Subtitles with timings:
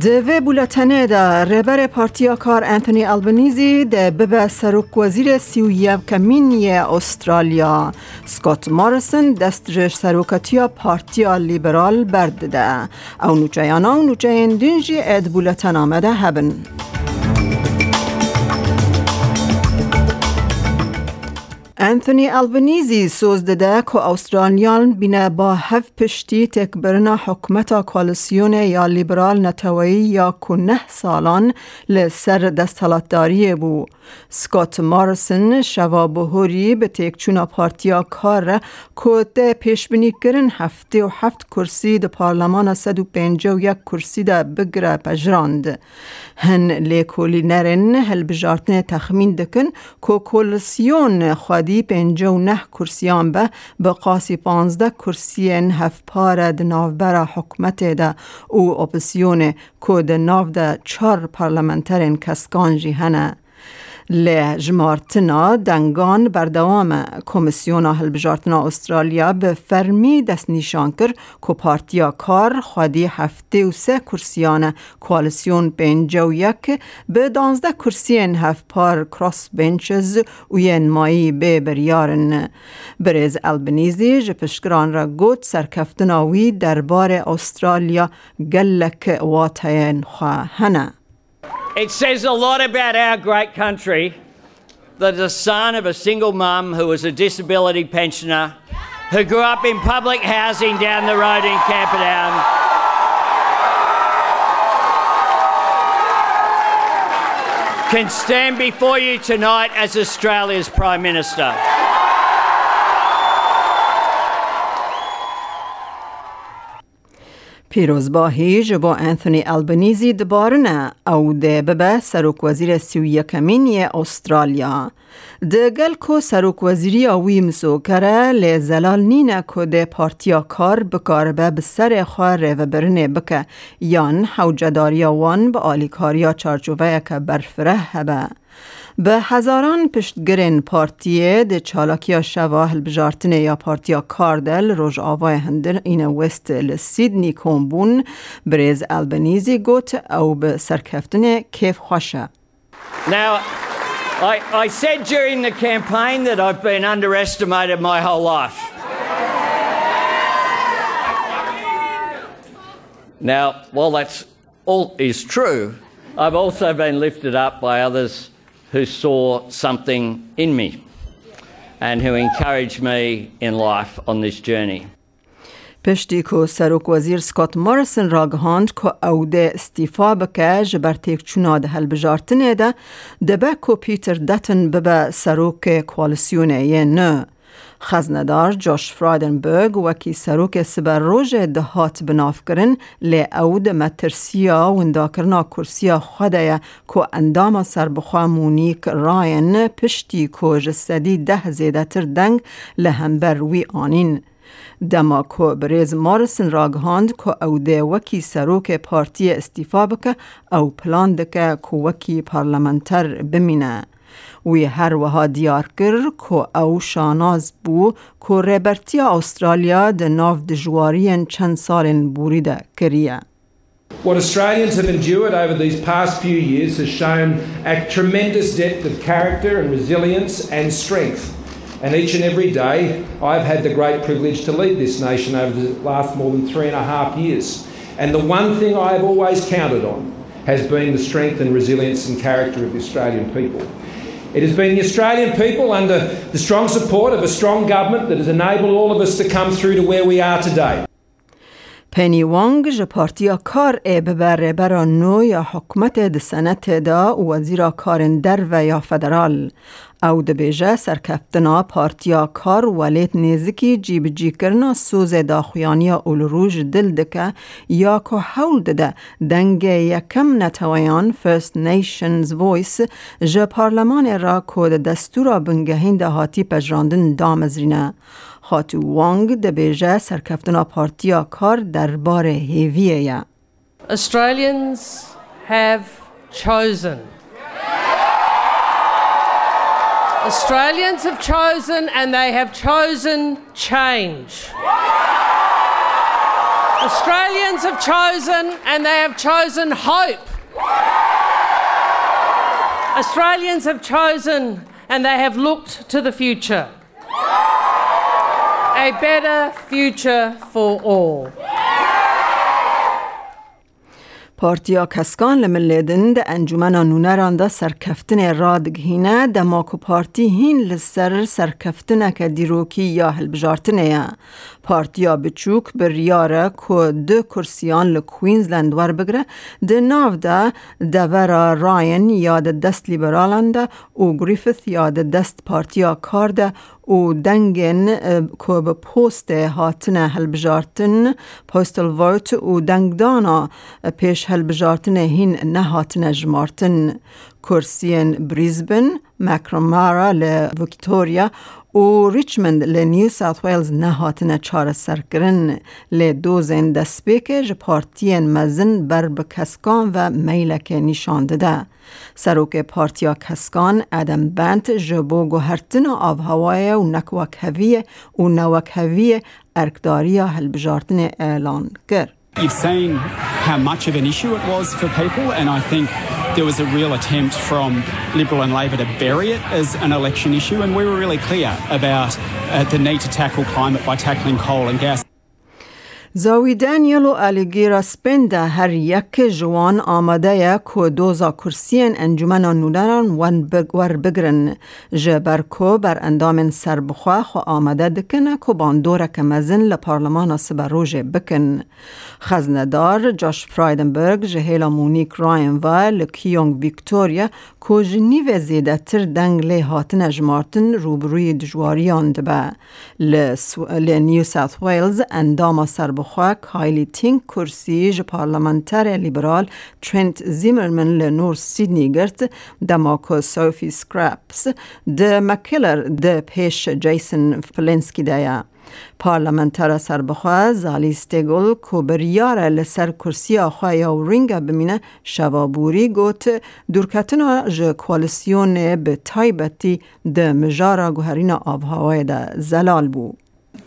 [0.00, 7.92] دوی بولتنه دا رهبر پارتیا کار انتونی البنیزی ده ببه سروک وزیر سیویه کمینی استرالیا.
[8.26, 12.88] سکوت مارسن دسترش سروکتیا پارتیا لیبرال برد ده.
[13.22, 16.52] او نوچه و نوچه دنجی اد بولتن آمده هبن.
[21.86, 29.46] انتونی البنیزی سوز دده که استرالیان بینه با هف پشتی تکبرنا حکمت کالسیون یا لیبرال
[29.46, 31.54] نتوایی یا که نه سالان
[31.88, 33.86] لسر دستالتداری بو.
[34.28, 38.60] سکات مارسن شوا بهوری به تکچونا پارتیا کار
[39.04, 43.60] که ده پیش بینی کرن هفته و هفت کرسی ده پارلمان سد و پینجا و
[43.60, 45.80] یک کرسی ده بگره پجراند.
[46.36, 49.64] هن لیکولی نرن هل بجارتن تخمین دکن
[50.06, 57.24] که کالسیون خواهد و نه کرسیان به به قاسی پانزده کرسیین هف پاره ده نافبره
[57.24, 58.14] حکمت ده
[58.48, 59.54] او اپسیون
[59.86, 63.36] که ده ناف ده چار پارلمنترین کسکانجی هنه.
[64.10, 71.12] لی جمارتنا دنگان بردوام کمیسیون هلبجارتنا استرالیا به فرمی دست نیشان کر
[71.46, 78.34] که پارتیا کار خودی هفته و سه کرسیان کوالسیون پینجا و یک به دانزده کرسیان
[78.34, 80.18] هفت پار کراس بینچز
[80.50, 82.48] و ین مایی به بریارن.
[83.00, 88.10] بریز البنیزی جپشکران را گوت سرکفتناوی دربار استرالیا
[88.52, 90.92] گلک واتین خواه هنه
[91.76, 94.14] It says a lot about our great country
[94.98, 98.54] that the son of a single mum who was a disability pensioner,
[99.10, 102.30] who grew up in public housing down the road in Camperdown,
[107.90, 111.52] can stand before you tonight as Australia's Prime Minister.
[117.74, 124.90] پیروزباهی جبا انتونی البنیزی دبارنه او ده ببه سروک وزیر سی یکمینی استرالیا.
[125.50, 130.82] ده گل کو سروک وزیری آوی مسو کره لی زلال نینه که ده پارتیا کار
[130.82, 133.46] بکار به بسر خواه و برنه بکه.
[133.80, 138.28] یان حوجداریا وان آلیکاریا چارچوبه که برفره هبه.
[138.97, 146.05] به هزاران پشتگرین پارتیه ده چالاکیا شواهل بجارتنه یا پارتیا کاردل روژ آوای هندر این
[146.05, 148.03] وست لسیدنی کومبون
[148.45, 152.29] بریز البنیزی گوت او به سرکفتنه کیف خوشه
[153.07, 153.31] Now,
[154.21, 158.59] I, I said during the campaign that I've been underestimated my whole life.
[163.21, 164.25] Now, while that's
[164.65, 165.75] all is true,
[166.17, 168.29] I've also been lifted up by others
[168.74, 170.04] who saw something
[170.36, 170.68] in me
[171.80, 174.86] and who encouraged me in life on this journey.
[175.84, 181.24] پشتی که سروک وزیر سکات مارسن را گهاند که او ده استیفا بکه جبر تیک
[181.24, 182.74] چونا ده هل بجارتنه ده
[183.26, 187.26] ده به که پیتر دتن ببه سروک کوالسیونه یه نه.
[187.86, 195.42] خزندار جوش فرایدنبرگ وکی سروک سبر روژ دهات بناف کرن لی او مترسیا و انداکرنا
[195.42, 196.60] کرسیا خوده
[196.94, 202.40] که اندام سربخوا مونیک راین پشتی که جسدی ده زیده تر دنگ
[202.78, 204.20] لهمبر وی آنین.
[204.90, 210.16] دما کو بریز مارسن راگهاند که او ده وکی سروک پارتی استیفا بکه
[210.52, 213.82] او پلان دکه که وکی پارلمنتر بمینه.
[224.02, 229.00] What Australians have endured over these past few years has shown a tremendous depth of
[229.00, 231.32] character and resilience and strength.
[231.82, 235.58] And each and every day, I've had the great privilege to lead this nation over
[235.58, 237.66] the last more than three and a half years.
[237.96, 240.12] And the one thing I've always counted on
[240.44, 243.66] has been the strength and resilience and character of the Australian people.
[244.33, 245.99] It has been the Australian people under
[246.33, 249.49] the strong support of a strong government that has enabled all of us to come
[249.57, 250.85] through to where we are today.
[251.91, 257.69] پنی وانگ جه پارتیا کار ای ببره برا نو یا حکمت ده سنت دا وزیر
[257.69, 259.51] کارن در و یا فدرال.
[260.04, 266.90] او ده بیجه سرکفتنا پارتیا کار ولیت نیزکی جیب جی کرنا سوز داخویانی اولروژ دل
[266.90, 267.34] دکه
[267.68, 268.94] یا که حول ده
[269.30, 272.88] دنگ یکم نتویان First Nations Voice
[273.24, 277.94] جه پارلمان را که دستورا بنگهین ده هاتی پجراندن دامزرینه.
[278.40, 283.24] خاتو وانگ ده بیجه سرکفتنا پارتیا کار درباره هیویه
[283.88, 284.80] Australians
[285.48, 285.86] have
[286.30, 287.13] chosen.
[290.24, 294.48] Australians have chosen and they have chosen change.
[296.80, 300.26] Australians have chosen and they have chosen hope.
[302.96, 306.70] Australians have chosen and they have looked to the future.
[308.76, 311.30] A better future for all.
[314.44, 322.10] پارتیا کسکان لملیدن ده انجمن نونران ده سرکفتن رادگهینه ده ماکو پارتی هین لسر سرکفتن
[322.10, 324.06] که دیروکی یا هلبجارتنه یا.
[324.62, 329.26] پارتیا بچوک بر یاره که دو کرسیان لکوینزلند ور بگره
[329.68, 330.52] ده ناو ده
[330.92, 336.52] دورا راین یا ده دست لیبرالان ده و گریفث یا ده دست پارتیا کار ده
[336.88, 337.96] و دنگن
[338.46, 341.14] که به پوست هاتن هلبجارتن
[341.48, 343.50] پوستل ووت و دانا
[343.96, 347.00] پیش هلبجارتن هین نهاتن جمارتن.
[347.48, 348.88] کرسین بریزبن
[349.20, 351.30] مکرمارا لویکتوریا
[351.74, 355.58] و ریچمند لی نیو ساوت ویلز نهاتن چار سرکرن
[355.92, 361.66] لی دوزن دسپیک ج پارتین مزن بر بکسکان و میلک نشان ده.
[362.14, 367.84] سروک پارتیا کسکان ادم بنت جبو گوهرتن آف هوای و نکوک هویه
[368.18, 369.22] و نوک هویه
[369.56, 372.12] ارکداریا هلبجارتن اعلان کرد.
[372.36, 372.96] You've seen
[373.48, 375.88] how much of an issue it was for people, and I think
[376.34, 377.84] there was a real attempt from
[378.16, 381.56] Liberal and Labor to bury it as an election issue, and we were really clear
[381.70, 385.03] about uh, the need to tackle climate by tackling coal and gas.
[386.16, 393.18] زاوی دانیل و الیگیرا سپنده هر یک جوان آماده یک که دوزا کرسین انجمن نولران
[393.74, 394.56] ور بگرن
[394.92, 400.38] جبر کو بر اندام سربخوا خو آماده دکنه که باندوره که مزن لپارلمان
[400.70, 401.62] روژه بکن.
[402.20, 407.28] خزندار جاش فرایدنبرگ جهیلا مونیک راین و لکیونگ ویکتوریا
[407.68, 412.52] که جنیو زیده تر دنگ لی هاتن جمارتن روبروی دجواریان دبه.
[413.78, 419.46] لنیو ساوت ویلز اندام سربخوا بخوا کایلی تینگ کرسی ج پارلمانتر لیبرال
[419.82, 422.30] ترنت زیمرمن لنور سیدنی گرت
[422.68, 424.48] دماکو سوفی سکرپس
[424.98, 428.42] د مکلر د پیش جیسن فلنسکی دیا
[428.98, 436.28] پارلمانتر سربخوا زالی ستگل کو بریار لسر کرسی آخوا یا رینگا بمینه شوابوری گوت
[436.74, 437.62] دورکتنا ج
[438.84, 439.80] به تایبتی
[440.14, 443.23] د مجارا گوهرین آبهوای ده زلال بود.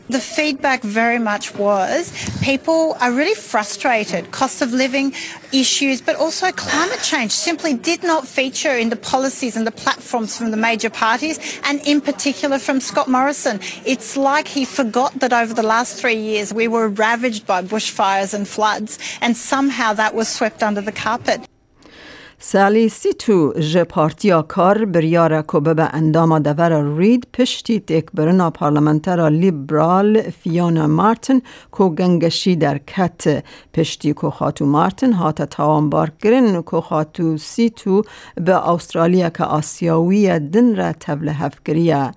[0.09, 4.31] The feedback very much was people are really frustrated.
[4.31, 5.13] Cost of living
[5.51, 10.37] issues, but also climate change simply did not feature in the policies and the platforms
[10.37, 13.59] from the major parties, and in particular from Scott Morrison.
[13.85, 18.33] It's like he forgot that over the last three years we were ravaged by bushfires
[18.33, 21.41] and floods, and somehow that was swept under the carpet.
[22.39, 28.49] سالی سی تو ج پارتیا کار بریار کوبه به اندام دور رید پشتی تک برنا
[28.49, 31.41] پارلمنتر لیبرال فیونا مارتن
[31.71, 33.43] کو گنگشی در کت
[33.73, 38.01] پشتی کو خاتو مارتن هات تاوان بار گرن کو خاتو سی تو
[38.35, 42.11] به استرالیا که آسیاوی دن را تبله هفگریه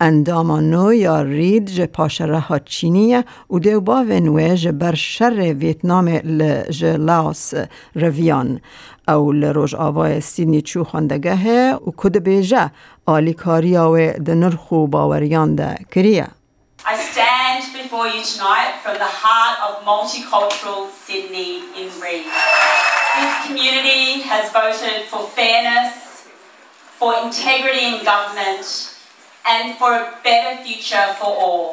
[0.00, 5.54] اندام نو یا رید ج پاشره ها چینیه و دیو با ونوه ج بر شر
[5.58, 6.18] ویتنام
[6.70, 7.54] ج لاوس
[7.94, 8.60] رویان.
[9.08, 12.70] او لروج آوای سیدنی چو خواندگه و کد بیجه
[13.06, 16.26] آلیکاری و دنرخو باوریان ده کریه
[16.86, 22.26] I stand before you tonight from the heart of multicultural Sydney in Reid.
[23.18, 25.92] This community has voted for fairness,
[26.98, 28.66] for integrity in government,
[29.52, 31.66] and for a better future for all.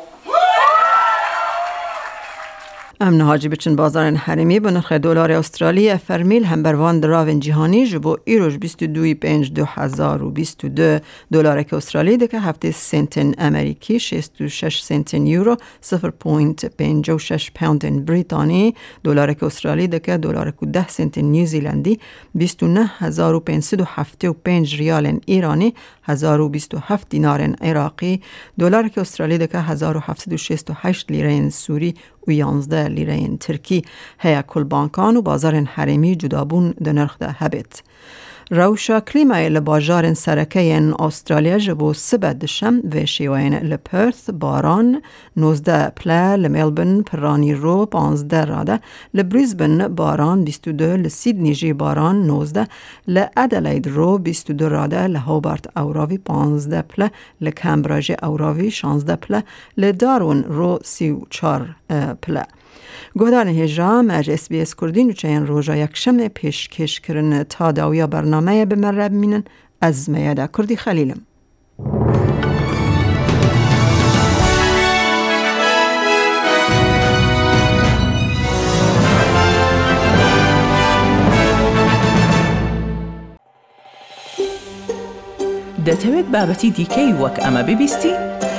[3.01, 8.17] امن حاجی بچن بازار حرمی به نرخ دلار استرالی فرمیل هم بروان دراون جهانی جبو
[8.23, 10.99] ایروش 22 پنج دو هزار و 22
[11.31, 18.75] دلار که استرالی ده که هفته سنتن امریکی 66 سنتن یورو 0.56 پوند بریتانی.
[19.03, 21.99] دلار که استرالی ده که دلار که 10 سنتن نیوزیلندی
[22.35, 25.73] 29 هزار و 575 ریال ایرانی
[26.03, 28.21] 1027 دینار عراقی.
[28.59, 31.95] دلار که استرالی ده که 1768 لیره سوری
[32.27, 33.85] و 11 لیره ترکی
[34.19, 36.73] هیا کل بانکان و بازار حرمی جدابون
[37.19, 37.83] ده هبت.
[38.51, 39.49] روشا کلیمای
[40.13, 45.01] سرکه استرالیا جبو سبت دشم و شیوین لپرث باران
[45.37, 48.79] 19 پله لملبن پرانی رو 15 راده
[49.13, 52.67] لبریزبن باران 22 لسیدنی جی باران 19
[53.07, 57.11] لادلید رو 22 راده لهوبارت اوراوی 15 پله
[57.41, 59.43] لکمبراج اوراوی 16 پله
[59.77, 61.75] لدارون رو 34
[62.21, 62.45] پله
[63.19, 69.43] گۆدانە هێژا مەجسBS کوردین و چەیان ڕۆژە یەکشەمێ پێشکێشکردن تا داویە بەرنمەیە بمەرە بمینن
[69.81, 71.21] ئەزمەیەدا کوردی خەلیلم.
[85.87, 88.13] دەتەوێت بابەتی دیکەی وەک ئەمە ببیستی؟